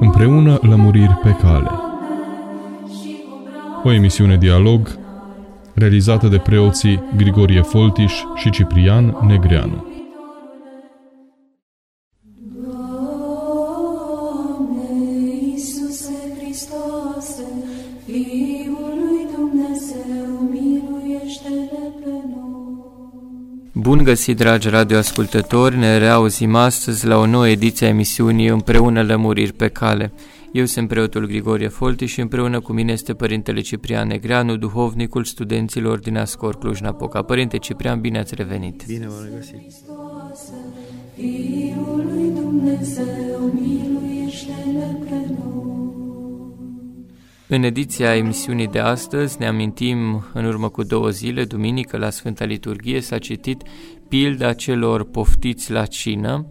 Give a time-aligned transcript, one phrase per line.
[0.00, 1.70] Împreună lămuriri pe cale.
[3.82, 4.98] O emisiune dialog
[5.74, 9.95] realizată de preoții Grigorie Foltiș și Ciprian Negreanu.
[23.86, 25.76] Bun găsit, dragi radioascultători!
[25.76, 30.12] Ne reauzim astăzi la o nouă ediție a emisiunii Împreună Lămuriri pe cale.
[30.52, 35.98] Eu sunt preotul Grigorie Folti și împreună cu mine este Părintele Ciprian Negreanu, duhovnicul studenților
[35.98, 37.22] din Ascor Cluj-Napoca.
[37.22, 38.84] Părinte Ciprian, bine ați revenit!
[38.86, 39.56] Bine v-am regăsit!
[41.14, 43.95] Fiul lui Dumnezeu, miluiește-ne
[47.48, 52.44] în ediția emisiunii de astăzi ne amintim în urmă cu două zile, duminică la Sfânta
[52.44, 53.62] Liturghie, s-a citit
[54.08, 56.46] pilda celor poftiți la cină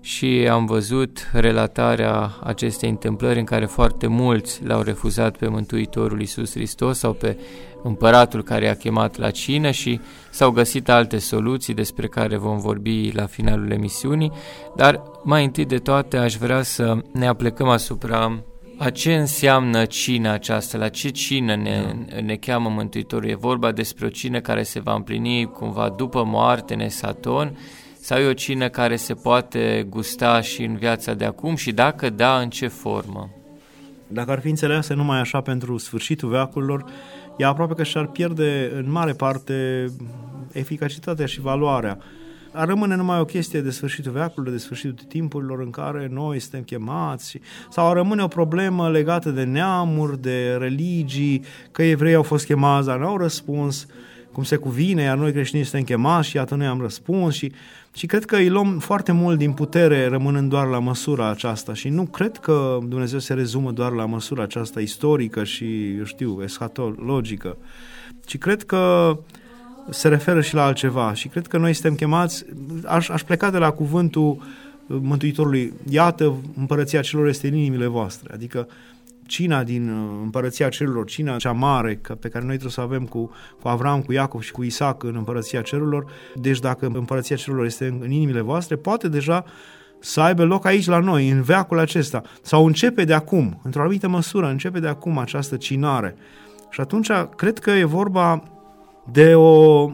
[0.00, 6.50] și am văzut relatarea acestei întâmplări în care foarte mulți l-au refuzat pe Mântuitorul Iisus
[6.50, 7.38] Hristos sau pe
[7.82, 13.10] împăratul care i-a chemat la cină și s-au găsit alte soluții despre care vom vorbi
[13.14, 14.32] la finalul emisiunii,
[14.76, 18.42] dar mai întâi de toate aș vrea să ne aplecăm asupra
[18.78, 20.78] a ce înseamnă cina aceasta?
[20.78, 22.20] La ce cină ne, da.
[22.20, 23.28] ne cheamă Mântuitorul?
[23.28, 27.58] E vorba despre o cină care se va împlini cumva după moarte, nesaton,
[28.00, 32.10] sau e o cină care se poate gusta și în viața de acum și dacă
[32.10, 33.30] da, în ce formă?
[34.06, 36.84] Dacă ar fi înțeleasă numai așa pentru sfârșitul veacurilor,
[37.36, 39.86] ea aproape că și-ar pierde în mare parte
[40.52, 41.98] eficacitatea și valoarea ar
[42.64, 47.40] rămâne numai o chestie de sfârșitul veacului, de sfârșitul timpurilor în care noi suntem chemați,
[47.70, 52.86] sau ar rămâne o problemă legată de neamuri, de religii, că evrei au fost chemați,
[52.86, 53.86] dar n-au răspuns.
[54.32, 57.52] Cum se cuvine, iar noi creștinii suntem chemați și iată noi am răspuns și,
[57.94, 61.74] și cred că îi luăm foarte mult din putere rămânând doar la măsura aceasta.
[61.74, 66.42] Și nu cred că Dumnezeu se rezumă doar la măsura aceasta istorică și, eu știu,
[66.42, 67.56] eschatologică,
[68.24, 69.18] ci cred că uh,
[69.90, 72.44] se referă și la altceva și cred că noi suntem chemați,
[72.86, 74.42] aș, aș pleca de la cuvântul
[74.86, 78.68] Mântuitorului, iată împărăția celor este în inimile voastre, adică
[79.26, 83.30] cina din uh, împărăția cerurilor, cina cea mare pe care noi trebuie să avem cu,
[83.60, 87.86] cu Avram, cu Iacov și cu Isaac în împărăția cerurilor, deci dacă împărăția cerurilor este
[87.86, 89.44] în, în inimile voastre, poate deja
[90.00, 94.08] să aibă loc aici la noi, în veacul acesta, sau începe de acum, într-o anumită
[94.08, 96.16] măsură, începe de acum această cinare.
[96.70, 98.42] Și atunci cred că e vorba
[99.12, 99.90] de o,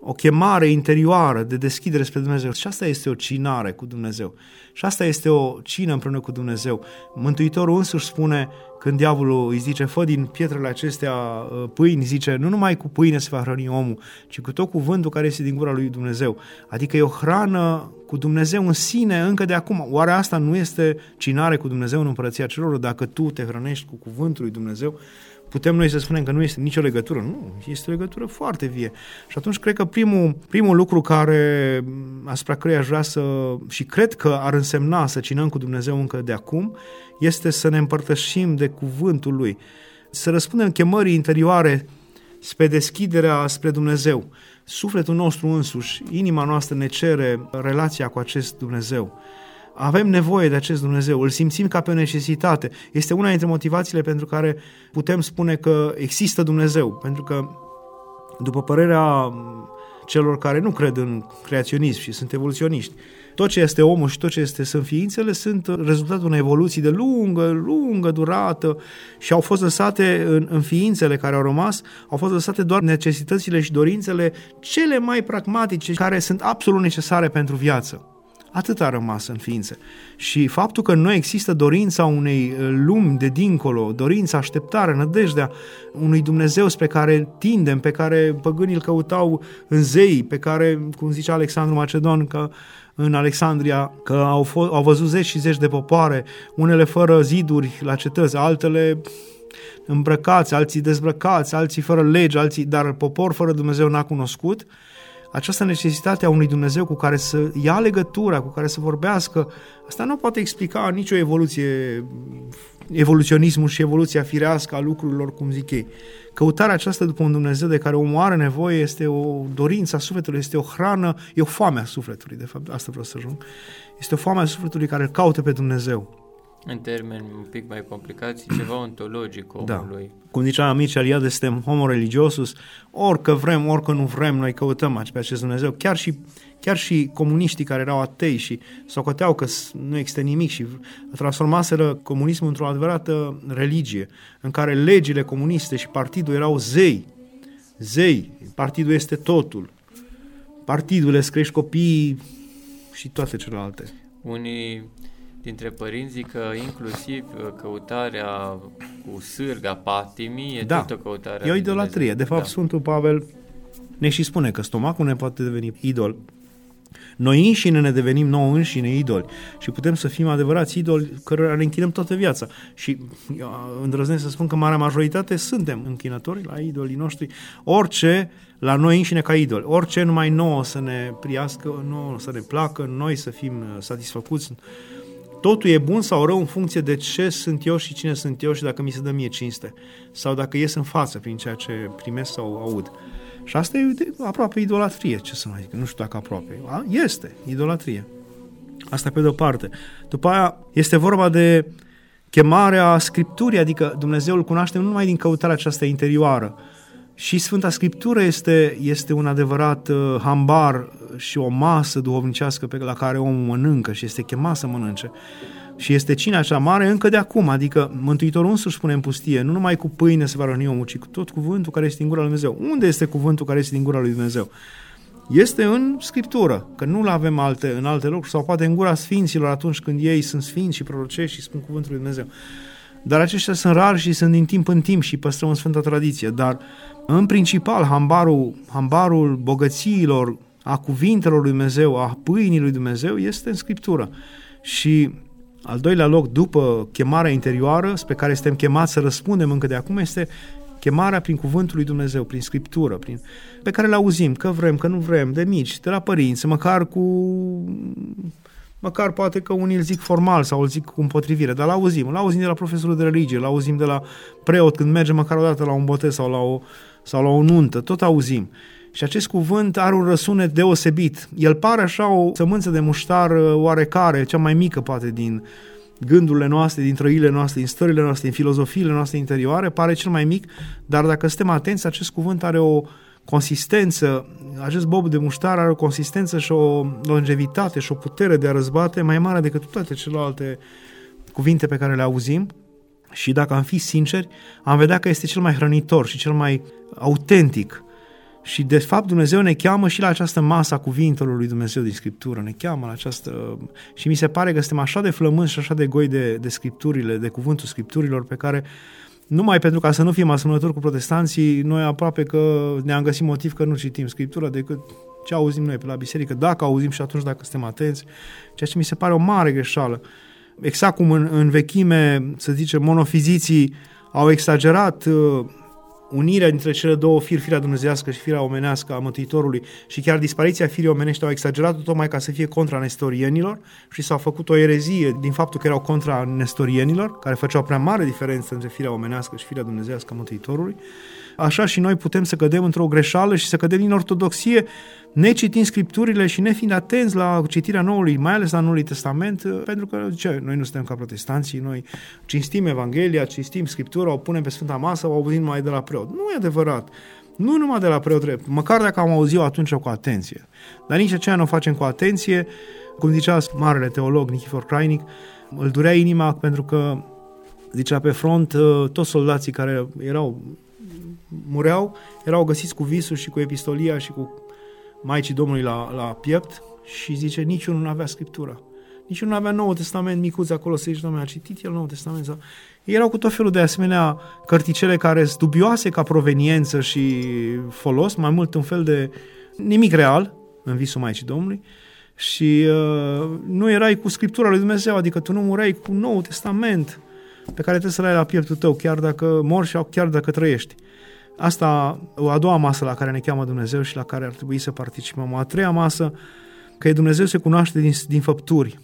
[0.00, 2.52] o chemare interioară, de deschidere spre Dumnezeu.
[2.52, 4.34] Și asta este o cinare cu Dumnezeu.
[4.72, 6.84] Și asta este o cină împreună cu Dumnezeu.
[7.14, 8.48] Mântuitorul însuși spune,
[8.78, 13.18] când diavolul îi zice, fă din pietrele acestea uh, pâini, zice, nu numai cu pâine
[13.18, 13.98] se va hrăni omul,
[14.28, 16.36] ci cu tot cuvântul care este din gura lui Dumnezeu.
[16.68, 19.86] Adică e o hrană cu Dumnezeu în sine încă de acum.
[19.90, 23.94] Oare asta nu este cinare cu Dumnezeu în împărăția celor dacă tu te hrănești cu
[23.94, 24.98] cuvântul lui Dumnezeu?
[25.56, 27.20] Putem noi să spunem că nu este nicio legătură.
[27.20, 28.92] Nu, este o legătură foarte vie.
[29.28, 31.84] Și atunci cred că primul, primul lucru care,
[32.24, 33.22] asupra căruia aș vrea să,
[33.68, 36.76] și cred că ar însemna să cinăm cu Dumnezeu încă de acum,
[37.20, 39.58] este să ne împărtășim de cuvântul Lui.
[40.10, 41.86] Să răspundem chemării interioare
[42.40, 44.30] spre deschiderea spre Dumnezeu.
[44.64, 49.20] Sufletul nostru însuși, inima noastră ne cere relația cu acest Dumnezeu
[49.76, 52.70] avem nevoie de acest Dumnezeu, îl simțim ca pe o necesitate.
[52.92, 54.56] Este una dintre motivațiile pentru care
[54.92, 57.48] putem spune că există Dumnezeu, pentru că,
[58.38, 59.32] după părerea
[60.06, 62.92] celor care nu cred în creaționism și sunt evoluționiști,
[63.34, 66.88] tot ce este omul și tot ce este, sunt ființele sunt rezultatul unei evoluții de
[66.88, 68.76] lungă, lungă durată
[69.18, 73.60] și au fost lăsate în, în ființele care au rămas, au fost lăsate doar necesitățile
[73.60, 78.15] și dorințele cele mai pragmatice care sunt absolut necesare pentru viață.
[78.52, 79.78] Atât a rămas în ființe.
[80.16, 85.50] Și faptul că nu există dorința unei uh, lumi de dincolo, dorința, așteptarea, nădejdea
[85.92, 91.10] unui Dumnezeu spre care tindem, pe care păgânii îl căutau în zei, pe care, cum
[91.10, 92.50] zice Alexandru Macedon, că
[92.94, 97.80] în Alexandria, că au, fost, au văzut zeci și zeci de popoare, unele fără ziduri
[97.80, 99.00] la cetăți, altele
[99.86, 104.66] îmbrăcați, alții dezbrăcați, alții fără lege, alții, dar popor fără Dumnezeu n-a cunoscut,
[105.36, 109.52] această necesitate a unui Dumnezeu cu care să ia legătura, cu care să vorbească,
[109.88, 112.04] asta nu poate explica nicio evoluție,
[112.92, 115.86] evoluționismul și evoluția firească a lucrurilor, cum zic ei.
[116.34, 120.38] Căutarea aceasta după un Dumnezeu de care omul are nevoie este o dorință a sufletului,
[120.38, 123.44] este o hrană, e o foame a sufletului, de fapt, asta vreau să ajung.
[123.98, 126.25] Este o foame a sufletului care îl caută pe Dumnezeu.
[126.68, 130.06] În termeni un pic mai complicați, ceva ontologic omului.
[130.06, 130.28] Da.
[130.30, 132.54] Cum zicea Amici Aliade, suntem homo religiosus,
[132.90, 135.70] orică vrem, orică nu vrem, noi căutăm pe acest Dumnezeu.
[135.70, 136.18] Chiar și,
[136.60, 139.46] chiar și comuniștii care erau atei și socoteau că
[139.88, 140.66] nu există nimic și
[141.16, 144.06] transformaseră comunismul într-o adevărată religie,
[144.40, 147.06] în care legile comuniste și partidul erau zei.
[147.78, 148.32] Zei.
[148.54, 149.70] Partidul este totul.
[150.64, 152.18] Partidul îți crești copiii
[152.92, 153.84] și toate celelalte.
[154.22, 154.84] Unii
[155.46, 157.24] dintre părinți zic că inclusiv
[157.60, 158.28] căutarea
[159.04, 160.80] cu sârga patimii e Da.
[160.82, 161.90] tot o căutare E o a lui idolatrie.
[161.90, 162.16] Dumnezeu.
[162.16, 162.48] De fapt, da.
[162.48, 163.24] Sfântul Pavel
[163.98, 166.16] ne și spune că stomacul ne poate deveni idol.
[167.16, 169.24] Noi înșine ne devenim nouă înșine idoli
[169.58, 172.46] și putem să fim adevărați idoli cărora ne închinăm toată viața.
[172.74, 172.98] Și
[173.38, 173.50] eu
[173.82, 177.26] îndrăznesc să spun că marea majoritate suntem închinători la idolii noștri.
[177.64, 182.40] Orice la noi înșine ca idoli, orice numai nouă să ne priască, nouă să ne
[182.40, 184.52] placă, noi să fim uh, satisfăcuți.
[185.46, 188.52] Totul e bun sau rău în funcție de ce sunt eu și cine sunt eu
[188.52, 189.74] și dacă mi se dă mie cinste
[190.12, 192.90] sau dacă ies în față prin ceea ce primesc sau aud.
[193.44, 196.60] Și asta e de- aproape idolatrie, ce să mai zic, nu știu dacă aproape.
[196.66, 198.04] A, este idolatrie.
[198.90, 199.68] Asta pe de-o parte.
[200.08, 201.66] După aia este vorba de
[202.30, 206.54] chemarea Scripturii, adică Dumnezeu îl cunoaște nu numai din căutarea aceasta interioară.
[207.18, 212.92] Și Sfânta Scriptură este, este un adevărat uh, hambar și o masă duhovnicească pe la
[212.92, 215.10] care omul mănâncă și este chemat să mănânce.
[215.76, 219.52] Și este cina cea mare încă de acum, adică Mântuitorul însuși spune în pustie, nu
[219.52, 222.20] numai cu pâine se va răni omul, ci cu tot cuvântul care este din gura
[222.20, 222.68] lui Dumnezeu.
[222.70, 224.50] Unde este cuvântul care este din gura lui Dumnezeu?
[225.30, 229.48] Este în Scriptură, că nu-l avem alte, în alte locuri, sau poate în gura sfinților
[229.48, 232.26] atunci când ei sunt sfinți și prorocești și spun cuvântul lui Dumnezeu.
[233.08, 236.28] Dar aceștia sunt rari și sunt din timp în timp și păstrăm în Sfânta Tradiție.
[236.28, 236.58] Dar,
[237.06, 243.54] în principal, hambarul, hambarul bogățiilor, a cuvintelor lui Dumnezeu, a pâinii lui Dumnezeu, este în
[243.54, 244.10] Scriptură.
[244.62, 245.10] Și
[245.62, 249.96] al doilea loc, după chemarea interioară, spre care suntem chemați să răspundem încă de acum,
[249.96, 250.28] este
[250.80, 253.20] chemarea prin cuvântul lui Dumnezeu, prin Scriptură, prin,
[253.62, 256.86] pe care le auzim, că vrem, că nu vrem, de mici, de la părinți, măcar
[256.86, 257.00] cu
[258.78, 262.40] măcar poate că unii îl zic formal sau îl zic cu împotrivire, dar l-auzim, l-auzim
[262.40, 264.02] de la profesorul de religie, l-auzim de la
[264.44, 266.60] preot când mergem măcar o dată la un botez sau la o,
[267.02, 268.50] sau la o nuntă, tot auzim.
[268.92, 271.28] Și acest cuvânt are un răsunet deosebit.
[271.34, 275.42] El pare așa o sămânță de muștar uh, oarecare, cea mai mică poate din
[276.00, 280.24] gândurile noastre, din trăile noastre, din stările noastre, din filozofiile noastre interioare, pare cel mai
[280.24, 280.46] mic,
[280.86, 282.82] dar dacă suntem atenți, acest cuvânt are o
[283.26, 284.26] consistență,
[284.64, 288.52] acest bob de muștar are o consistență și o longevitate și o putere de a
[288.52, 290.58] răzbate mai mare decât toate celelalte
[291.32, 292.48] cuvinte pe care le auzim
[293.12, 294.28] și dacă am fi sinceri,
[294.62, 296.62] am vedea că este cel mai hrănitor și cel mai
[296.94, 297.84] autentic.
[298.42, 301.92] Și de fapt Dumnezeu ne cheamă și la această masă a cuvintelor lui Dumnezeu din
[301.92, 303.58] Scriptură, ne cheamă la această...
[303.94, 306.48] Și mi se pare că suntem așa de flămânzi și așa de goi de, de
[306.48, 308.64] Scripturile, de cuvântul Scripturilor pe care
[309.26, 313.52] numai pentru ca să nu fim asemănători cu protestanții, noi aproape că ne-am găsit motiv
[313.52, 314.78] că nu citim Scriptura decât
[315.24, 318.04] ce auzim noi pe la biserică, dacă auzim și atunci dacă suntem atenți,
[318.54, 320.00] ceea ce mi se pare o mare greșeală.
[320.60, 323.74] Exact cum în, în vechime, să zicem, monofiziții
[324.12, 325.44] au exagerat uh,
[326.10, 330.66] unirea dintre cele două firi, firea dumnezească și firea omenească a Mântuitorului și chiar dispariția
[330.66, 333.58] firii omenești au exagerat tocmai ca să fie contra nestorienilor
[333.90, 338.04] și s-au făcut o erezie din faptul că erau contra nestorienilor, care făceau prea mare
[338.04, 340.76] diferență între firea omenească și firea dumnezească a Mântuitorului.
[341.36, 344.64] Așa și noi putem să cădem într-o greșeală și să cădem din ortodoxie
[345.12, 350.08] necitind scripturile și nefiind atenți la citirea Noului, mai ales la Noului Testament, pentru că
[350.16, 351.84] ce, noi nu suntem ca protestanții, noi
[352.24, 356.08] cinstim Evanghelia, cinstim Scriptura, o punem pe Sfânta Masă, o auzim numai de la preot.
[356.08, 356.88] Nu e adevărat.
[357.36, 360.48] Nu numai de la preot, măcar dacă am auzit-o atunci cu atenție.
[360.88, 362.46] Dar nici aceea nu o facem cu atenție.
[362.98, 365.00] Cum zicea marele teolog Nichifor Crainic,
[365.56, 367.02] îl durea inima pentru că
[367.72, 368.54] zicea pe front
[368.92, 370.42] toți soldații care erau
[371.28, 374.42] mureau, erau găsiți cu visul și cu epistolia și cu
[375.02, 378.60] Maicii Domnului la, la piept și zice, niciunul nu avea Scriptura.
[379.06, 382.24] Niciunul nu avea Noul Testament micuț acolo să zici, domnule, a citit el Noul Testament?
[382.24, 382.38] Sau...
[382.84, 387.24] Ei erau cu tot felul de asemenea cărticele care sunt dubioase ca proveniență și
[387.70, 389.10] folos, mai mult un fel de
[389.56, 391.62] nimic real în visul Maicii Domnului
[392.14, 397.00] și uh, nu erai cu Scriptura lui Dumnezeu, adică tu nu mureai cu Noul Testament
[397.44, 400.74] pe care trebuie să-l ai la pieptul tău, chiar dacă morți sau chiar dacă trăiești.
[401.36, 404.58] Asta o a doua masă la care ne cheamă Dumnezeu și la care ar trebui
[404.58, 405.32] să participăm.
[405.32, 406.12] O a treia masă,
[406.78, 408.78] că Dumnezeu se cunoaște din, din făpturi.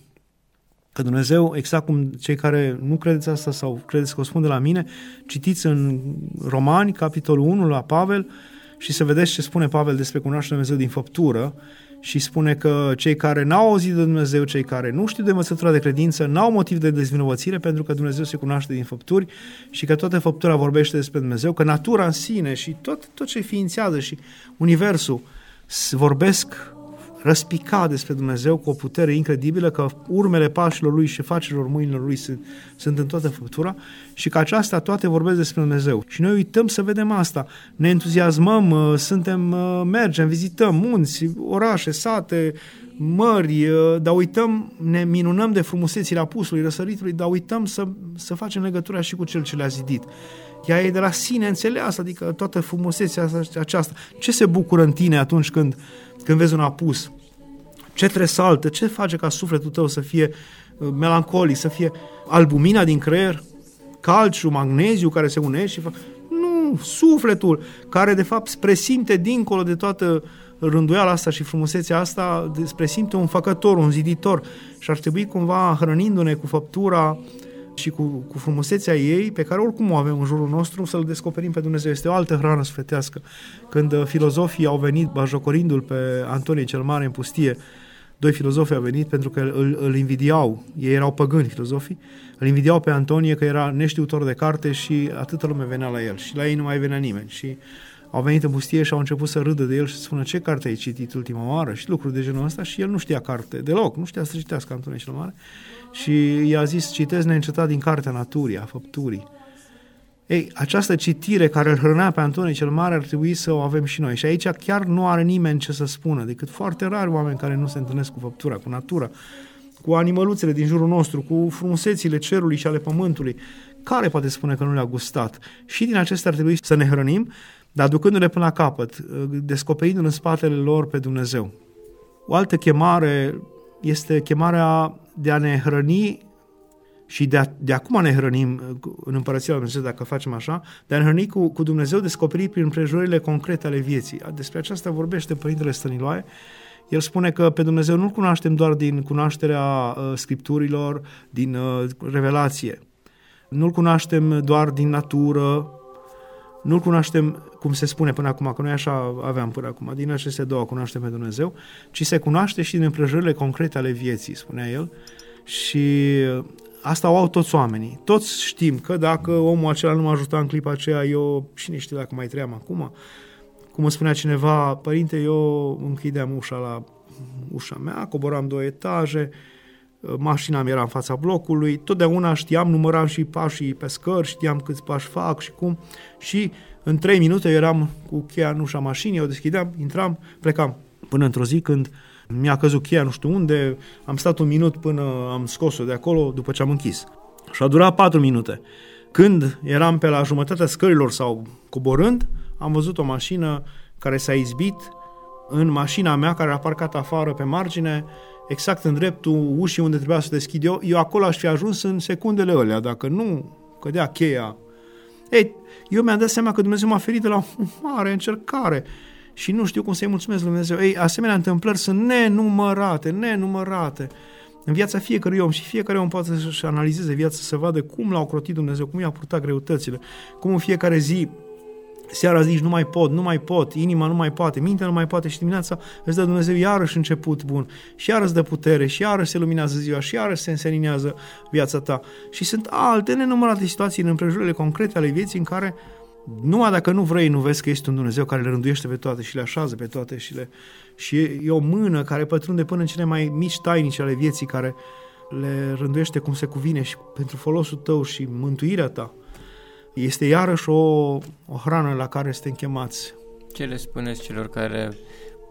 [0.93, 4.49] Că Dumnezeu, exact cum cei care nu credeți asta sau credeți că o spun de
[4.49, 4.85] la mine,
[5.27, 6.01] citiți în
[6.49, 8.31] Romani, capitolul 1, la Pavel,
[8.79, 11.55] și să vedeți ce spune Pavel despre cunoașterea Dumnezeu din făptură
[12.05, 15.71] și spune că cei care n-au auzit de Dumnezeu, cei care nu știu de învățătura
[15.73, 19.27] de credință, n-au motiv de dezvinovățire pentru că Dumnezeu se cunoaște din făpturi
[19.71, 23.41] și că toată făptura vorbește despre Dumnezeu, că natura în sine și tot, tot ce
[23.41, 24.19] ființează și
[24.57, 25.21] universul
[25.91, 26.72] vorbesc
[27.23, 32.17] răspica despre Dumnezeu cu o putere incredibilă, că urmele pașilor lui și facerilor mâinilor lui
[32.17, 32.45] sunt,
[32.77, 33.77] sunt în toată făptura
[34.15, 36.05] și că aceasta toate vorbesc despre Dumnezeu.
[36.09, 37.47] Și noi uităm să vedem asta.
[37.77, 42.53] Ne entuziasmăm, uh, suntem, uh, mergem, vizităm munți, orașe, sate,
[42.97, 47.87] mări, uh, dar uităm, ne minunăm de frumusețile apusului, răsăritului, dar uităm să,
[48.17, 50.03] să facem legătura și cu cel ce le-a zidit.
[50.67, 53.95] Ea e de la sine înțeleasă, adică toată frumusețea aceasta.
[54.19, 55.77] Ce se bucură în tine atunci când
[56.25, 57.11] când vezi un apus,
[57.95, 60.31] ce tresaltă, ce face ca sufletul tău să fie
[60.77, 61.93] uh, melancolic, să fie
[62.29, 63.43] albumina din creier,
[64.01, 65.95] calciu, magneziu care se unește și fac...
[66.29, 70.23] Nu, sufletul care de fapt presimte dincolo de toată
[70.59, 74.43] rânduiala asta și frumusețea asta, presimte un făcător, un ziditor.
[74.79, 77.19] Și ar trebui cumva hrănindu-ne cu făptura
[77.75, 81.53] și cu, cu frumusețea ei, pe care oricum o avem în jurul nostru, să-L descoperim
[81.53, 81.91] pe Dumnezeu.
[81.91, 83.23] Este o altă hrană sufletească.
[83.71, 87.57] Când uh, filozofii au venit bajocorindu-l pe Antonie cel Mare în pustie,
[88.23, 91.99] doi filozofi au venit pentru că îl, îl invidiau, ei erau păgâni filozofii,
[92.39, 96.17] îl invidiau pe Antonie că era neștiutor de carte și atâta lume venea la el
[96.17, 97.57] și la ei nu mai venea nimeni și
[98.15, 100.39] au venit în pustie și au început să râdă de el și să spună ce
[100.39, 103.59] carte ai citit ultima oară și lucruri de genul ăsta și el nu știa carte
[103.59, 105.35] deloc, nu știa să citească Antonie cel Mare
[105.93, 109.27] și i-a zis, citesc neîncetat din cartea naturii, a făpturii.
[110.27, 113.85] Ei, această citire care îl hrănea pe Antonie cel Mare ar trebui să o avem
[113.85, 114.17] și noi.
[114.17, 117.67] Și aici chiar nu are nimeni ce să spună, decât foarte rari oameni care nu
[117.67, 119.11] se întâlnesc cu făptura, cu natura,
[119.83, 123.37] cu animăluțele din jurul nostru, cu frumusețile cerului și ale pământului.
[123.83, 125.39] Care poate spune că nu le-a gustat?
[125.67, 127.33] Și din acestea ar trebui să ne hrănim,
[127.73, 128.99] dar ducându-le până la capăt,
[129.29, 131.51] descoperindu-l în spatele lor pe Dumnezeu.
[132.27, 133.43] O altă chemare
[133.81, 136.31] este chemarea de a ne hrăni
[137.07, 138.61] și de, a, de acum ne hrănim
[139.05, 142.51] în Împărăția Lui Dumnezeu, dacă facem așa, de a ne hrăni cu, cu Dumnezeu descoperit
[142.51, 144.21] prin prejurările concrete ale vieții.
[144.35, 146.25] Despre aceasta vorbește Părintele Stăniloae.
[146.89, 151.01] El spune că pe Dumnezeu nu-L cunoaștem doar din cunoașterea uh, Scripturilor,
[151.31, 152.79] din uh, revelație.
[153.49, 155.71] Nu-L cunoaștem doar din natură,
[156.63, 160.45] nu-L cunoaștem, cum se spune până acum, că noi așa aveam până acum, din aceste
[160.45, 161.55] două cunoaștem pe Dumnezeu,
[161.91, 164.91] ci se cunoaște și din împrejurările concrete ale vieții, spunea el,
[165.45, 166.15] și
[166.83, 168.01] asta o au toți oamenii.
[168.05, 171.97] Toți știm că dacă omul acela nu m-a ajutat în clipa aceea, eu și știu
[171.97, 172.93] dacă mai trăiam acum.
[173.73, 176.85] Cum îmi spunea cineva, părinte, eu închideam ușa la
[177.53, 179.31] ușa mea, coboram două etaje,
[180.19, 184.85] mașina mea era în fața blocului, totdeauna știam, număram și pașii pe scări, știam câți
[184.85, 185.79] pași fac și cum
[186.19, 190.77] și în trei minute eram cu cheia în ușa mașinii, o deschideam, intram, plecam.
[191.09, 191.91] Până într-o zi când
[192.29, 196.33] mi-a căzut cheia nu știu unde, am stat un minut până am scos-o de acolo
[196.35, 197.05] după ce am închis.
[197.53, 198.61] Și a durat patru minute.
[199.11, 202.29] Când eram pe la jumătatea scărilor sau coborând,
[202.59, 203.63] am văzut o mașină
[203.99, 204.75] care s-a izbit
[205.53, 208.05] în mașina mea care a parcat afară pe margine,
[208.49, 211.99] exact în dreptul ușii unde trebuia să deschid eu, eu acolo aș fi ajuns în
[211.99, 214.57] secundele alea, dacă nu cădea cheia.
[215.31, 215.55] Ei,
[215.89, 217.43] eu mi-am dat seama că Dumnezeu m-a ferit de la o
[217.83, 218.85] mare încercare
[219.33, 220.79] și nu știu cum să-i mulțumesc Lui Dumnezeu.
[220.79, 224.09] Ei, asemenea întâmplări sunt nenumărate, nenumărate
[224.65, 228.21] în viața fiecărui om și fiecare om poate să-și analizeze viața, să vadă cum l-a
[228.21, 229.99] ocrotit Dumnezeu, cum i-a purtat greutățile,
[230.41, 231.29] cum în fiecare zi
[232.13, 235.07] seara zici nu mai pot, nu mai pot, inima nu mai poate, mintea nu mai
[235.07, 239.31] poate și dimineața îți dă Dumnezeu iarăși început bun și iarăși dă putere și iarăși
[239.31, 241.15] se luminează ziua și iarăși se înseninează
[241.51, 242.01] viața ta.
[242.31, 245.75] Și sunt alte nenumărate situații în împrejurile concrete ale vieții în care
[246.43, 249.23] numai dacă nu vrei, nu vezi că ești un Dumnezeu care le rânduiește pe toate
[249.23, 250.49] și le așează pe toate și, le,
[250.95, 254.47] și e, e o mână care pătrunde până în cele mai mici tainici ale vieții
[254.47, 254.75] care
[255.41, 259.15] le rânduiește cum se cuvine și pentru folosul tău și mântuirea ta
[259.95, 260.75] este iarăși o,
[261.47, 263.15] o hrană la care suntem chemați.
[263.55, 264.97] Ce le spuneți celor care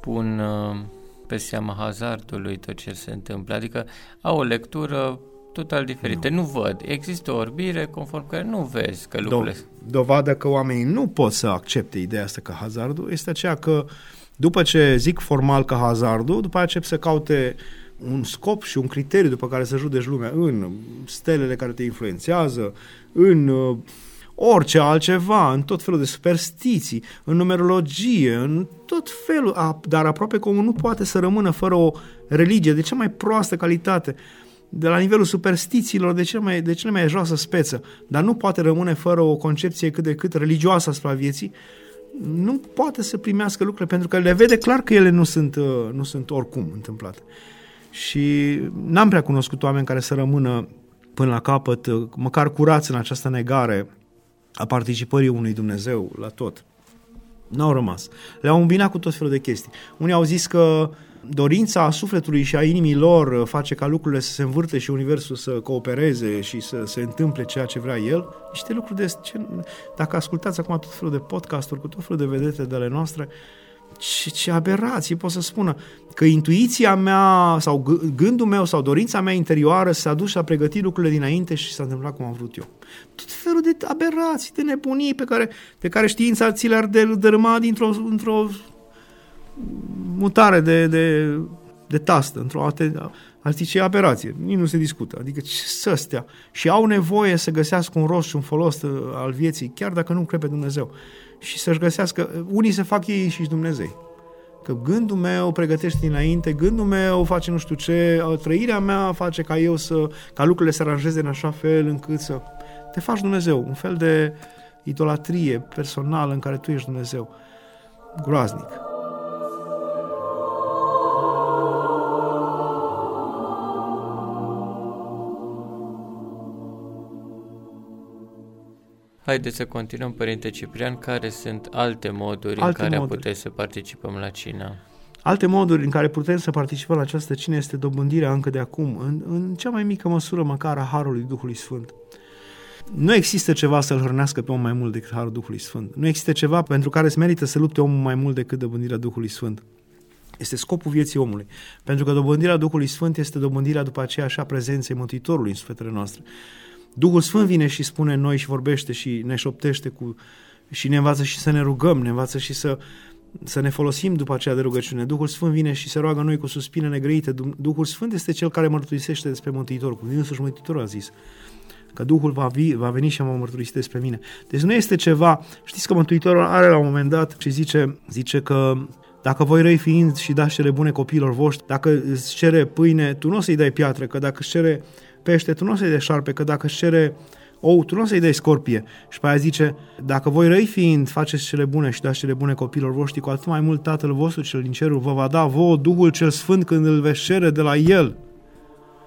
[0.02, 0.76] pun uh,
[1.28, 3.54] pe seama hazardului tot ce se întâmplă?
[3.56, 3.86] Adică
[4.22, 5.20] au o lectură
[5.54, 6.30] total diferită.
[6.30, 6.82] Nu, nu văd.
[6.86, 9.54] Există o orbire conform care nu vezi că lucrurile...
[9.54, 13.86] Do- dovadă că oamenii nu pot să accepte ideea asta ca hazardul este aceea că
[14.36, 17.56] după ce zic formal că hazardul, după aceea încep să caute
[17.98, 20.72] un scop și un criteriu după care să judeci lumea în
[21.06, 22.74] stelele care te influențează,
[23.12, 23.78] în uh,
[24.44, 30.50] orice altceva, în tot felul de superstiții, în numerologie, în tot felul, dar aproape că
[30.50, 31.92] omul nu poate să rămână fără o
[32.28, 34.16] religie de cea mai proastă calitate,
[34.70, 38.62] de la nivelul superstițiilor de cele mai, de cele mai joasă speță, dar nu poate
[38.62, 41.52] rămâne fără o concepție cât de cât religioasă asupra vieții,
[42.34, 45.90] nu poate să primească lucrurile pentru că le vede clar că ele nu sunt, uh,
[45.94, 47.20] nu sunt oricum întâmplate.
[47.90, 50.68] Și n-am prea cunoscut oameni care să rămână
[51.14, 53.88] până la capăt, uh, măcar curați în această negare
[54.54, 56.66] a participării unui Dumnezeu la tot.
[57.48, 58.10] N-au rămas.
[58.42, 59.72] Le-au îmbinat cu tot felul de chestii.
[59.98, 60.90] Unii au zis că
[61.30, 64.92] dorința a sufletului și a inimii lor uh, face ca lucrurile să se învârte și
[64.92, 68.28] universul să coopereze și să se întâmple ceea ce vrea el.
[68.52, 69.14] Niște lucruri de...
[69.22, 69.42] Ce,
[69.96, 73.28] dacă ascultați acum tot felul de podcasturi cu tot felul de vedete de ale noastre,
[73.98, 75.76] ce, ce aberații pot să spună
[76.16, 80.84] că intuiția mea sau gândul meu sau dorința mea interioară s-a dus și a pregătit
[80.84, 82.68] lucrurile dinainte și s-a întâmplat cum am vrut eu.
[83.16, 86.86] Tot felul de aberații, de nebunii pe care, pe care știința ți le-ar
[87.18, 88.48] dărâma dintr-o într-o
[90.16, 91.38] mutare de, de,
[91.88, 95.18] de tastă, într-o altă, ar zice aberație, nici nu se discută.
[95.20, 96.26] Adică ce să astea?
[96.52, 98.84] Și au nevoie să găsească un rost și un folos
[99.14, 100.92] al vieții, chiar dacă nu cred pe Dumnezeu.
[101.42, 103.96] Și să-și găsească, unii se fac ei și Dumnezei.
[104.64, 109.58] Că gândul meu pregătește dinainte, gândul meu face nu știu ce, trăirea mea face ca
[109.58, 112.42] eu să, ca lucrurile să aranjeze în așa fel încât să
[112.92, 113.64] te faci Dumnezeu.
[113.68, 114.34] Un fel de
[114.84, 117.36] idolatrie personală în care tu ești Dumnezeu.
[118.22, 118.91] Groaznic.
[129.32, 133.18] Haideți să continuăm, Părinte Ciprian, care sunt alte moduri alte în care moduri.
[133.18, 134.76] putem să participăm la cină?
[135.22, 138.98] Alte moduri în care putem să participăm la această cină este dobândirea încă de acum,
[138.98, 141.94] în, în cea mai mică măsură măcar a Harului Duhului Sfânt.
[142.96, 145.96] Nu există ceva să-l hrănească pe om mai mult decât Harul Duhului Sfânt.
[145.96, 149.30] Nu există ceva pentru care se merită să lupte omul mai mult decât dobândirea Duhului
[149.30, 149.64] Sfânt.
[150.38, 151.46] Este scopul vieții omului.
[151.84, 156.24] Pentru că dobândirea Duhului Sfânt este dobândirea după aceea așa prezenței Mântuitorului în sufletele noastre.
[156.94, 160.16] Duhul Sfânt vine și spune noi și vorbește și ne șoptește cu,
[160.70, 162.78] și ne învață și să ne rugăm, ne învață și să,
[163.44, 165.06] să ne folosim după aceea de rugăciune.
[165.06, 167.34] Duhul Sfânt vine și se roagă noi cu suspine negrăite.
[167.58, 171.12] Duhul Sfânt este cel care mărturisește despre Mântuitor, cum însuși Mântuitorul a zis
[171.94, 174.20] că Duhul va, vi, va veni și va mărturisi despre mine.
[174.48, 178.42] Deci nu este ceva, știți că Mântuitorul are la un moment dat și zice, zice
[178.42, 178.74] că
[179.22, 183.30] dacă voi răi fiind și dați cele bune copiilor voștri, dacă îți cere pâine, tu
[183.30, 184.84] nu o să-i dai piatră, că dacă îți cere
[185.24, 187.16] pește, tu nu o să-i dai șarpe, că dacă își cere
[187.60, 188.84] ou, tu nu o să-i dai scorpie.
[189.10, 192.54] Și pe aia zice, dacă voi răi fiind, faceți cele bune și dați cele bune
[192.54, 195.78] copilor voștri, cu atât mai mult Tatăl vostru cel din cerul vă va da vouă
[195.78, 198.18] Duhul cel Sfânt când îl veți cere de la El.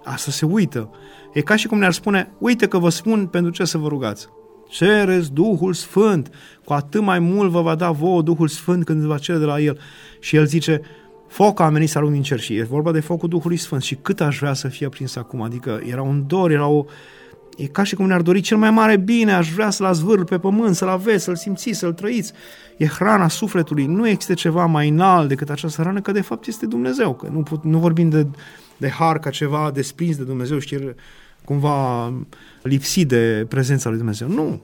[0.05, 0.91] Asta se uită.
[1.33, 4.29] E ca și cum ne-ar spune, uite că vă spun pentru ce să vă rugați.
[4.69, 6.31] Cereți Duhul Sfânt,
[6.65, 9.45] cu atât mai mult vă va da vouă Duhul Sfânt când îl va cere de
[9.45, 9.79] la El.
[10.21, 10.81] Și El zice,
[11.35, 13.95] Foc a venit să arunc din cer și e vorba de focul Duhului Sfânt și
[13.95, 16.85] cât aș vrea să fie aprins acum, adică era un dor, era o...
[17.57, 20.39] E ca și cum ne-ar dori cel mai mare bine, aș vrea să-l azvârl pe
[20.39, 22.33] pământ, să-l aveți, să-l simțiți, să-l trăiți.
[22.77, 26.67] E hrana sufletului, nu există ceva mai înalt decât această hrană, că de fapt este
[26.67, 28.27] Dumnezeu, că nu, put, nu vorbim de,
[28.77, 30.79] de har ca ceva desprins de Dumnezeu și
[31.45, 32.13] cumva
[32.63, 34.29] lipsit de prezența lui Dumnezeu.
[34.29, 34.61] Nu,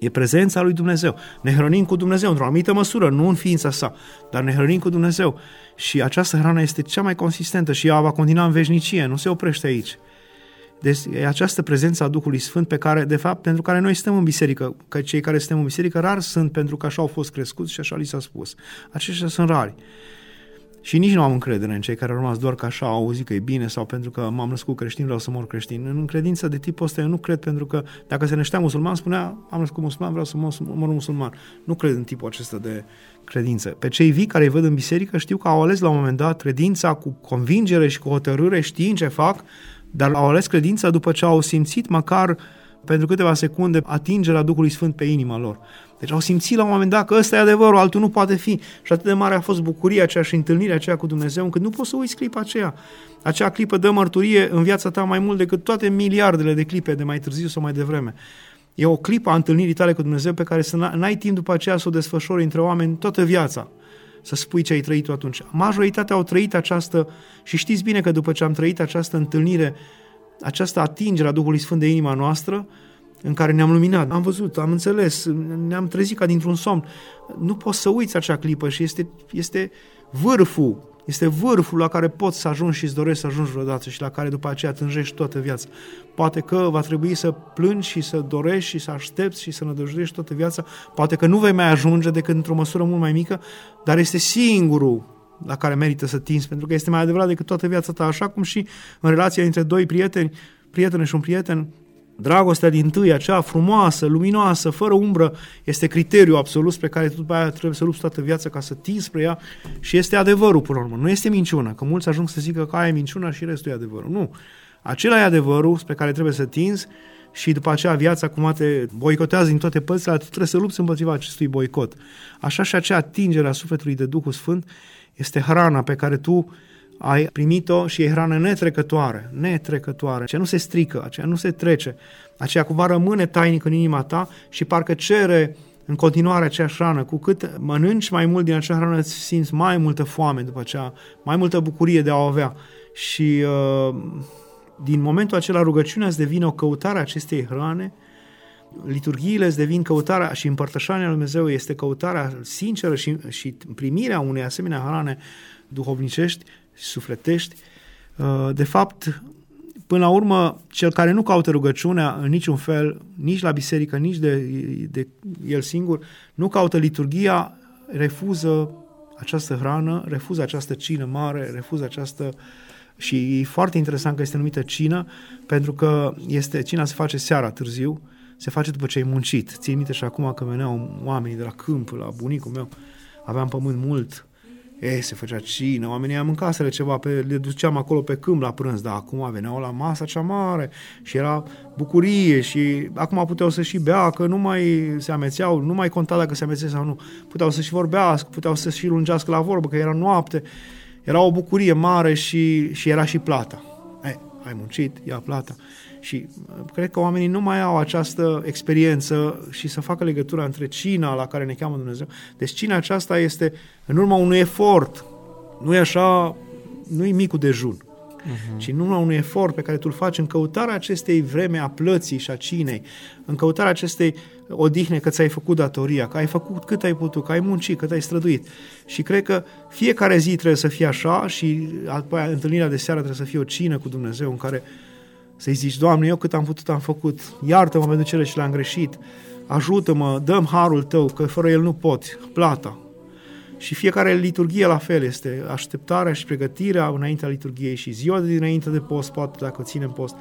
[0.00, 1.16] E prezența lui Dumnezeu.
[1.42, 3.94] Ne hrănim cu Dumnezeu într-o anumită măsură, nu în ființa sa,
[4.30, 5.38] dar ne hrănim cu Dumnezeu.
[5.76, 9.28] Și această hrană este cea mai consistentă și ea va continua în veșnicie, nu se
[9.28, 9.98] oprește aici.
[10.80, 14.16] Deci e această prezență a Duhului Sfânt pe care, de fapt, pentru care noi suntem
[14.16, 17.30] în biserică, că cei care suntem în biserică rar sunt pentru că așa au fost
[17.30, 18.54] crescuți și așa li s-a spus.
[18.90, 19.74] Aceștia sunt rari.
[20.80, 23.26] Și nici nu am încredere în cei care au rămas doar că așa au auzit
[23.26, 25.86] că e bine sau pentru că m-am născut creștin, vreau să mor creștin.
[25.86, 29.36] În credință de tipul ăsta eu nu cred pentru că dacă se năștea musulman, spunea
[29.50, 31.32] am născut musulman, vreau să mor, mor musulman.
[31.64, 32.84] Nu cred în tipul acesta de
[33.24, 33.68] credință.
[33.68, 36.16] Pe cei vii care îi văd în biserică știu că au ales la un moment
[36.16, 39.44] dat credința cu convingere și cu hotărâre, știind ce fac,
[39.90, 42.36] dar au ales credința după ce au simțit măcar
[42.84, 45.58] pentru câteva secunde atingerea Duhului Sfânt pe inima lor.
[45.98, 48.60] Deci au simțit la un moment dat că ăsta e adevărul, altul nu poate fi.
[48.82, 51.70] Și atât de mare a fost bucuria aceea și întâlnirea aceea cu Dumnezeu, încât nu
[51.70, 52.74] poți să uiți clipa aceea.
[53.22, 57.04] Acea clipă dă mărturie în viața ta mai mult decât toate miliardele de clipe de
[57.04, 58.14] mai târziu sau mai devreme.
[58.74, 61.76] E o clipă a întâlnirii tale cu Dumnezeu pe care să n-ai timp după aceea
[61.76, 63.68] să o desfășori între oameni toată viața
[64.22, 65.42] să spui ce ai trăit tu atunci.
[65.50, 67.08] Majoritatea au trăit această,
[67.42, 69.74] și știți bine că după ce am trăit această întâlnire,
[70.40, 72.66] această atingere a Duhului Sfânt de inima noastră,
[73.22, 75.26] în care ne-am luminat, am văzut, am înțeles,
[75.66, 76.84] ne-am trezit ca dintr-un somn.
[77.38, 79.70] Nu poți să uiți acea clipă și este, este
[80.10, 84.00] vârful, este vârful la care poți să ajungi și îți dorești să ajungi vreodată și
[84.00, 85.68] la care după aceea tânjești toată viața.
[86.14, 90.14] Poate că va trebui să plângi și să dorești și să aștepți și să nădăjduiești
[90.14, 90.64] toată viața.
[90.94, 93.40] Poate că nu vei mai ajunge decât într-o măsură mult mai mică,
[93.84, 97.66] dar este singurul la care merită să tinzi, pentru că este mai adevărat decât toată
[97.66, 98.66] viața ta, așa cum și
[99.00, 100.30] în relația dintre doi prieteni,
[100.70, 101.68] prietene și un prieten,
[102.20, 105.32] Dragostea din tâi, aceea frumoasă, luminoasă, fără umbră,
[105.64, 108.74] este criteriul absolut spre care tu după aia trebuie să lupți toată viața ca să
[108.74, 109.38] tinzi spre ea
[109.80, 110.96] și este adevărul până la urmă.
[110.96, 113.74] Nu este minciună, că mulți ajung să zică că aia e minciuna și restul e
[113.74, 114.10] adevărul.
[114.10, 114.34] Nu.
[114.82, 116.86] Acela e adevărul spre care trebuie să tinzi
[117.32, 121.12] și după aceea viața cum te boicotează din toate părțile, tu trebuie să lupți împotriva
[121.12, 121.94] acestui boicot.
[122.40, 124.64] Așa și acea atingere a sufletului de Duhul Sfânt
[125.20, 126.52] este hrana pe care tu
[126.98, 131.96] ai primit-o și e hrană netrecătoare, netrecătoare, aceea nu se strică, aceea nu se trece,
[132.38, 137.04] aceea cumva rămâne tainic în inima ta și parcă cere în continuare aceeași hrană.
[137.04, 140.92] Cu cât mănânci mai mult din acea hrană, îți simți mai multă foame după aceea,
[141.22, 142.54] mai multă bucurie de a o avea.
[142.94, 143.94] Și uh,
[144.84, 147.92] din momentul acela rugăciunea îți devine o căutare a acestei hrane,
[148.86, 154.42] liturghiile îți devin căutarea și împărtășania lui Dumnezeu este căutarea sinceră și, și primirea unei
[154.42, 155.18] asemenea hrane
[155.68, 157.56] duhovnicești sufletești.
[158.16, 159.22] Uh, de fapt,
[159.86, 164.16] până la urmă, cel care nu caută rugăciunea în niciun fel, nici la biserică, nici
[164.16, 164.36] de,
[164.90, 165.06] de
[165.46, 166.04] el singur,
[166.34, 167.56] nu caută liturgia,
[167.86, 168.70] refuză
[169.18, 172.34] această hrană, refuză această cină mare, refuză această
[172.96, 175.06] și e foarte interesant că este numită cină,
[175.46, 178.00] pentru că este, cina se face seara târziu,
[178.40, 179.50] se face după ce ai muncit.
[179.58, 182.68] Țin minte și acum că veneau oamenii de la câmp, la bunicul meu,
[183.24, 184.24] aveam pământ mult,
[184.80, 188.52] E, se făcea cină, oamenii am mâncaseră ceva, pe, le duceam acolo pe câmp la
[188.52, 190.70] prânz, dar acum veneau la masa cea mare
[191.02, 191.42] și era
[191.76, 196.16] bucurie și acum puteau să și bea, că nu mai se amețeau, nu mai conta
[196.16, 196.98] dacă se amețeau sau nu,
[197.28, 200.42] puteau să și vorbească, puteau să și lungească la vorbă, că era noapte,
[201.02, 203.62] era o bucurie mare și, și era și plata.
[204.04, 205.54] E, ai muncit, ia plata.
[206.00, 210.68] Și uh, cred că oamenii nu mai au această experiență și să facă legătura între
[210.68, 212.06] cina la care ne cheamă Dumnezeu.
[212.38, 213.52] Deci cina aceasta este
[213.86, 215.04] în urma unui efort.
[215.62, 216.36] Nu e așa,
[216.88, 217.76] nu e micul dejun.
[218.20, 218.56] Uh-huh.
[218.56, 221.68] ci în urma unui efort pe care tu îl faci în căutarea acestei vreme a
[221.68, 222.82] plății și a cinei,
[223.24, 224.14] în căutarea acestei
[224.48, 227.86] odihne că ți-ai făcut datoria, că ai făcut cât ai putut, că ai muncit, că
[227.90, 228.46] ai străduit.
[228.86, 233.26] Și cred că fiecare zi trebuie să fie așa și apoi întâlnirea de seară trebuie
[233.26, 234.89] să fie o cină cu Dumnezeu în care uh,
[235.40, 238.98] să-i zici, Doamne, eu cât am putut am făcut, iartă-mă pentru cele ce le-am greșit,
[239.46, 242.78] ajută-mă, dăm harul tău, că fără el nu pot, plata.
[243.56, 248.70] Și fiecare liturghie la fel este așteptarea și pregătirea înaintea liturghiei și ziua de dinainte
[248.70, 250.14] de post, poate dacă ținem post,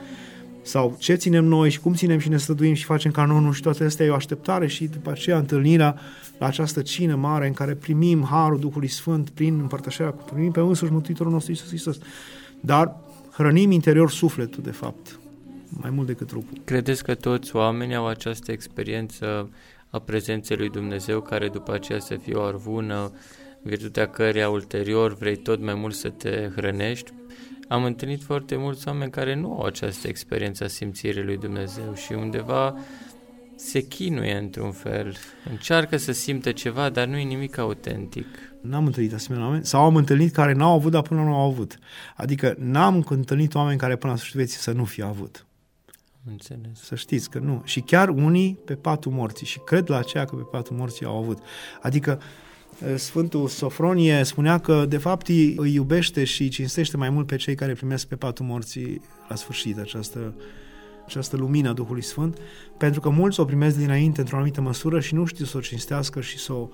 [0.62, 3.84] sau ce ținem noi și cum ținem și ne străduim și facem canonul și toate
[3.84, 5.96] astea e o așteptare și după aceea întâlnirea
[6.38, 10.92] la această cină mare în care primim Harul Duhului Sfânt prin împărtășarea, primim pe însuși
[10.92, 11.98] Mântuitorul nostru Iisus Hristos.
[12.60, 12.96] Dar
[13.40, 15.20] hrănim interior sufletul, de fapt,
[15.70, 16.62] mai mult decât trupul.
[16.64, 19.50] Credeți că toți oamenii au această experiență
[19.90, 23.12] a prezenței lui Dumnezeu, care după aceea să fie o arvună,
[23.62, 27.14] virtutea căreia ulterior vrei tot mai mult să te hrănești?
[27.68, 32.14] Am întâlnit foarte mulți oameni care nu au această experiență a simțirii lui Dumnezeu și
[32.14, 32.76] undeva
[33.60, 35.16] se chinuie într-un fel,
[35.50, 38.26] încearcă să simtă ceva, dar nu e nimic autentic.
[38.62, 41.78] N-am întâlnit asemenea oameni, sau am întâlnit care n-au avut, dar până nu au avut.
[42.16, 45.46] Adică n-am întâlnit oameni care până la sfârșitul vieții să nu fie avut.
[46.30, 46.82] Înțeles.
[46.82, 47.62] Să știți că nu.
[47.66, 51.18] Și chiar unii pe patul morții și cred la aceea că pe patul morții au
[51.18, 51.40] avut.
[51.82, 52.22] Adică
[52.86, 57.36] eh, Sfântul Sofronie spunea că de fapt îi iubește și îi cinstește mai mult pe
[57.36, 60.34] cei care primesc pe patul morții la sfârșit această
[61.10, 62.38] această lumină a Duhului Sfânt,
[62.78, 66.22] pentru că mulți o primesc dinainte într-o anumită măsură și nu știu să o cinstească
[66.22, 66.70] și să o,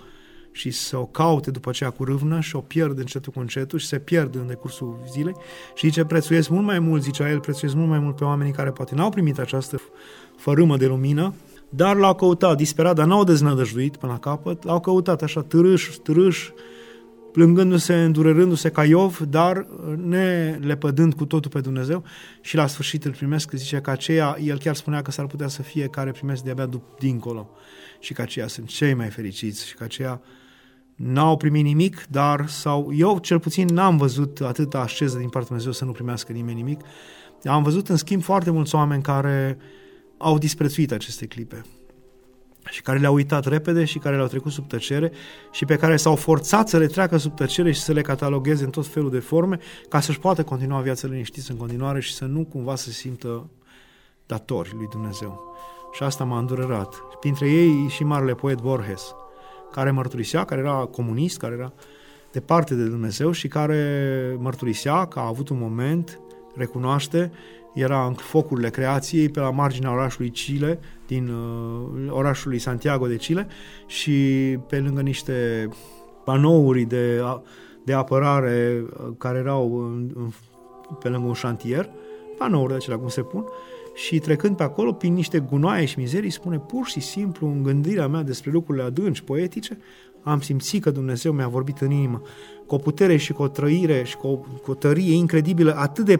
[0.51, 3.85] și să o caute după aceea cu râvnă și o pierd încetul cu încetul și
[3.85, 5.35] se pierd în decursul zilei.
[5.75, 8.71] Și zice, prețuiesc mult mai mult, zicea el, prețuiesc mult mai mult pe oamenii care
[8.71, 9.81] poate n-au primit această
[10.37, 11.33] fărâmă de lumină,
[11.69, 16.49] dar l-au căutat disperat, dar n-au deznădăjduit până la capăt, l-au căutat așa târâș, târâș,
[17.35, 19.67] plângându-se, îndurerându-se ca Iov, dar
[20.05, 22.03] ne lepădând cu totul pe Dumnezeu.
[22.41, 25.61] Și la sfârșit îl primesc, zice că aceea, el chiar spunea că s-ar putea să
[25.61, 26.69] fie care primesc de-abia
[26.99, 27.49] dincolo.
[27.99, 30.21] Și că aceia sunt cei mai fericiți și că aceia
[30.95, 35.71] n-au primit nimic, dar sau eu cel puțin n-am văzut atâta asceză din partea Dumnezeu
[35.71, 36.81] să nu primească nimeni nimic.
[37.43, 39.57] Am văzut în schimb foarte mulți oameni care
[40.17, 41.65] au disprețuit aceste clipe
[42.69, 45.11] și care le-au uitat repede și care le-au trecut sub tăcere
[45.51, 48.69] și pe care s-au forțat să le treacă sub tăcere și să le catalogheze în
[48.69, 52.43] tot felul de forme ca să-și poată continua viața liniștiți în continuare și să nu
[52.43, 53.49] cumva să se simtă
[54.25, 55.55] datori lui Dumnezeu.
[55.93, 56.95] Și asta m-a îndurerat.
[57.19, 59.15] Printre ei și marele poet Borges,
[59.71, 61.73] care mărturisea, care era comunist, care era
[62.31, 66.19] departe de Dumnezeu și care mărturisea că a avut un moment,
[66.55, 67.31] recunoaște,
[67.73, 73.47] era în focurile creației pe la marginea orașului Chile, din uh, orașului Santiago de Chile
[73.85, 74.11] și
[74.67, 75.69] pe lângă niște
[76.25, 77.21] panouri de,
[77.83, 80.29] de apărare uh, care erau în, în,
[80.99, 81.89] pe lângă un șantier,
[82.37, 83.45] panouri de acelea cum se pun,
[83.95, 88.07] și trecând pe acolo, prin niște gunoaie și mizerii, spune pur și simplu în gândirea
[88.07, 89.77] mea despre lucrurile adânci, poetice,
[90.23, 92.21] am simțit că Dumnezeu mi-a vorbit în inimă.
[92.65, 96.05] Cu o putere și cu o trăire și cu o, cu o tărie incredibilă, atât
[96.05, 96.19] de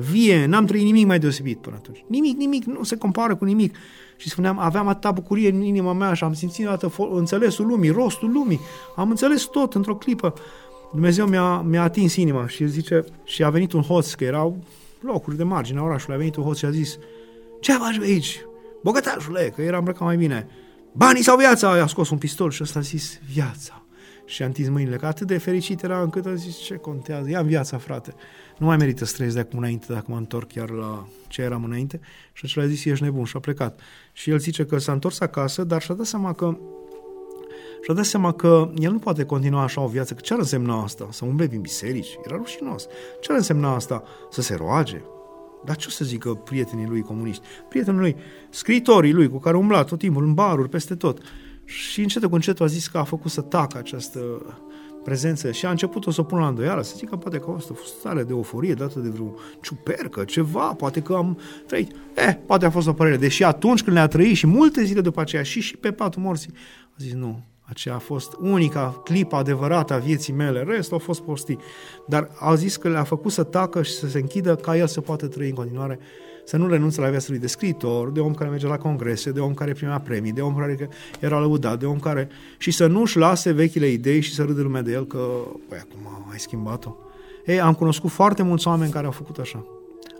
[0.00, 2.04] vie, n-am trăit nimic mai deosebit până atunci.
[2.06, 3.76] Nimic, nimic, nu se compară cu nimic.
[4.16, 8.32] Și spuneam, aveam atâta bucurie în inima mea și am simțit dată înțelesul lumii, rostul
[8.32, 8.60] lumii.
[8.96, 10.34] Am înțeles tot într-o clipă.
[10.92, 14.64] Dumnezeu mi-a, mi-a atins inima și zice, și a venit un hoț, că erau
[15.00, 16.98] locuri de margine a orașului, a venit un hoț și a zis,
[17.60, 18.44] ce faci aici?
[18.82, 20.48] Bogătașule, că era îmbrăcat mai bine.
[20.92, 21.76] Banii sau viața?
[21.76, 23.84] I-a scos un pistol și ăsta a zis, viața.
[24.30, 27.42] Și a întins mâinile, că atât de fericit era încât a zis, ce contează, ia
[27.42, 28.14] viața, frate.
[28.58, 31.64] Nu mai merită să trăiesc de acum înainte, dacă mă întorc chiar la ce eram
[31.64, 32.00] înainte.
[32.32, 33.80] Și acela a zis, ești nebun și a plecat.
[34.12, 36.58] Și el zice că s-a întors acasă, dar și-a dat seama că
[37.82, 40.82] și-a dat seama că el nu poate continua așa o viață, că ce ar însemna
[40.82, 41.08] asta?
[41.10, 42.18] Să umble prin biserici?
[42.24, 42.86] Era rușinos.
[43.20, 44.02] Ce ar însemna asta?
[44.30, 45.02] Să se roage?
[45.64, 47.42] Dar ce o să zică prietenii lui comuniști?
[47.68, 48.16] Prietenii lui,
[48.50, 51.18] scriitorii lui cu care umbla tot timpul în baruri, peste tot.
[51.70, 54.20] Și încet cu încet a zis că a făcut să tacă această
[55.04, 57.52] prezență și a început o să o pună la îndoială, să zică poate că a
[57.52, 61.92] fost o stare de euforie dată de vreo ciupercă, ceva, poate că am trăit.
[62.14, 65.20] Eh, poate a fost o părere, deși atunci când le-a trăit și multe zile după
[65.20, 66.52] aceea și și pe patul morții,
[66.90, 71.20] a zis nu, aceea a fost unica clipă adevărată a vieții mele, restul a fost
[71.20, 71.58] postii.
[72.06, 75.00] Dar a zis că le-a făcut să tacă și să se închidă ca el să
[75.00, 75.98] poată trăi în continuare,
[76.50, 79.40] să nu renunțe la viața lui de scriitor, de om care merge la congrese, de
[79.40, 80.88] om care primea premii, de om care
[81.20, 82.28] era lăudat, de om care...
[82.58, 85.18] și să nu-și lase vechile idei și să râde lumea de el că,
[85.68, 86.96] păi, acum ai schimbat-o.
[87.46, 89.66] Ei, am cunoscut foarte mulți oameni care au făcut așa.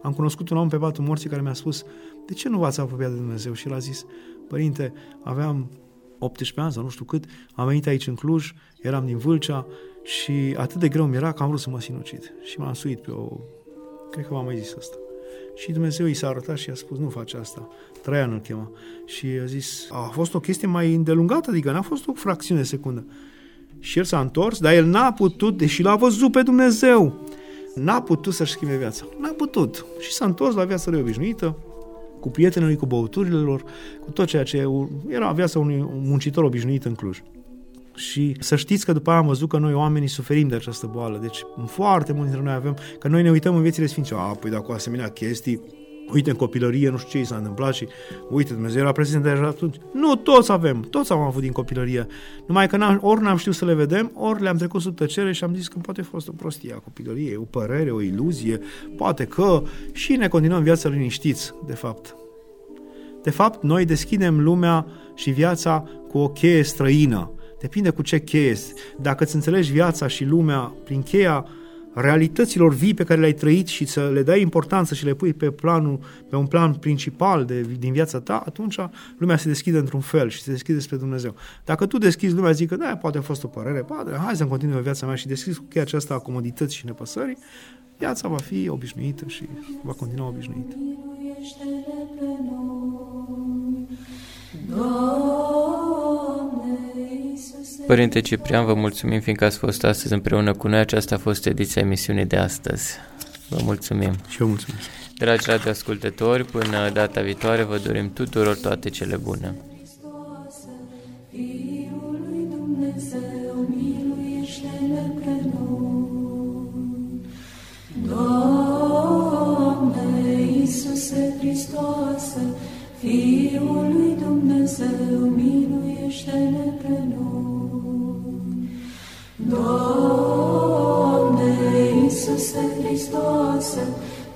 [0.03, 1.85] Am cunoscut un om pe patul morții care mi-a spus,
[2.27, 3.53] de ce nu v-ați apropiat de Dumnezeu?
[3.53, 4.05] Și el a zis,
[4.49, 5.71] părinte, aveam
[6.19, 9.67] 18 ani sau nu știu cât, am venit aici în Cluj, eram din Vâlcea
[10.03, 12.33] și atât de greu mi era că am vrut să mă sinucid.
[12.43, 13.29] Și m-am suit pe o...
[14.11, 14.97] Cred că v-am mai zis asta.
[15.55, 17.69] Și Dumnezeu i s-a arătat și a spus, nu face asta.
[18.03, 18.71] Traian îl chema.
[19.07, 22.67] Și a zis, a fost o chestie mai îndelungată, adică n-a fost o fracțiune de
[22.67, 23.05] secundă.
[23.79, 27.27] Și el s-a întors, dar el n-a putut, deși l-a văzut pe Dumnezeu,
[27.75, 29.05] n-a putut să-și schimbe viața.
[29.21, 29.85] N-a putut.
[29.99, 31.57] Și s-a întors la viața lui obișnuită,
[32.21, 33.65] cu prietenii cu băuturile lor,
[34.05, 34.69] cu tot ceea ce
[35.09, 37.23] era viața unui muncitor obișnuit în Cluj.
[38.01, 41.19] Și să știți că după aia am văzut că noi oamenii suferim de această boală.
[41.19, 44.21] Deci foarte mulți dintre noi avem, că noi ne uităm în viețile Sfinților.
[44.21, 45.61] A, păi dacă cu asemenea chestii,
[46.13, 47.87] uite în copilărie, nu știu ce i s-a întâmplat și
[48.31, 49.77] uite, Dumnezeu era prezent deja atunci.
[49.93, 52.07] Nu, toți avem, toți am avut din copilărie.
[52.47, 55.45] Numai că n-am, ori n-am știut să le vedem, ori le-am trecut sub tăcere și
[55.45, 58.59] am zis că poate a fost o prostie a copilăriei, o părere, o iluzie,
[58.97, 62.17] poate că și ne continuăm viața liniștiți, de fapt.
[63.23, 67.31] De fapt, noi deschidem lumea și viața cu o cheie străină.
[67.61, 68.57] Depinde cu ce cheie.
[69.01, 71.47] Dacă îți înțelegi viața și lumea prin cheia
[71.95, 75.51] realităților vii pe care le-ai trăit și să le dai importanță și le pui pe,
[75.51, 78.77] planul, pe un plan principal de, din viața ta, atunci
[79.19, 81.35] lumea se deschide într-un fel și se deschide spre Dumnezeu.
[81.65, 84.49] Dacă tu deschizi lumea, zic că da, poate a fost o părere, poate, hai să-mi
[84.49, 87.39] continui viața mea și deschizi cu cheia aceasta a comodității și nepăsării,
[87.99, 89.49] viața va fi obișnuită și
[89.83, 90.77] va continua obișnuită.
[97.87, 100.79] Părinte Ciprian, vă mulțumim fiindcă ați fost astăzi împreună cu noi.
[100.79, 102.93] Aceasta a fost ediția emisiunii de astăzi.
[103.49, 104.13] Vă mulțumim.
[104.29, 104.85] Și eu mulțumesc.
[105.15, 109.55] Dragi radioascultători, până data viitoare vă dorim tuturor toate cele bune.
[123.01, 128.69] Fiul lui Dumnezeu, miluiește-ne pe noi.
[129.49, 131.53] Doamne
[132.03, 133.85] Iisuse Hristoase,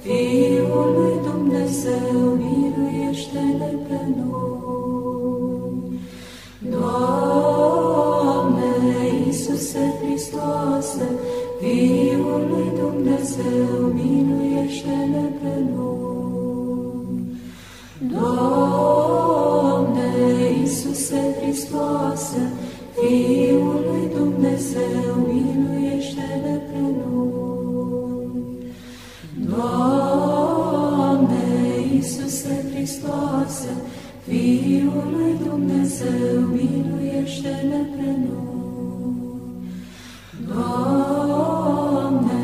[0.00, 5.72] Fiul lui Dumnezeu, miluiește-ne pe noi.
[6.70, 8.70] Doamne
[9.26, 11.08] Iisuse Hristoase,
[11.60, 16.23] Fiul lui Dumnezeu, miluiește-ne pe noi.
[18.12, 20.00] Doamne
[20.60, 22.42] Iisuse Hristoase,
[22.94, 28.28] Fiul lui Dumnezeu, miluiește-ne pe noi.
[29.48, 31.44] Doamne
[31.92, 33.72] Iisuse Hristoase,
[34.26, 38.44] Fiul lui Dumnezeu, miluiește-ne pe noi.
[40.48, 42.40] Doamne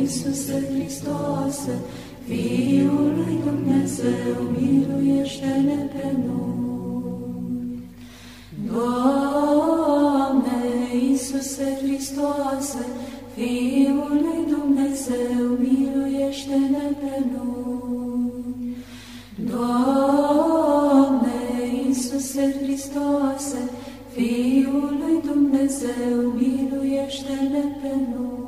[0.00, 1.74] Iisuse Hristoase,
[2.26, 2.63] Fiul lui
[3.64, 7.88] Dumnezeu, miluiește-ne pe noi.
[8.72, 10.58] Doamne
[10.92, 12.86] Iisuse Hristoase,
[13.34, 18.76] Fiul lui Dumnezeu, miluiește-ne pe noi.
[19.50, 21.38] Doamne
[21.86, 23.62] Iisuse Hristoase,
[24.14, 28.43] Fiul lui Dumnezeu, miluiește-ne pe noi.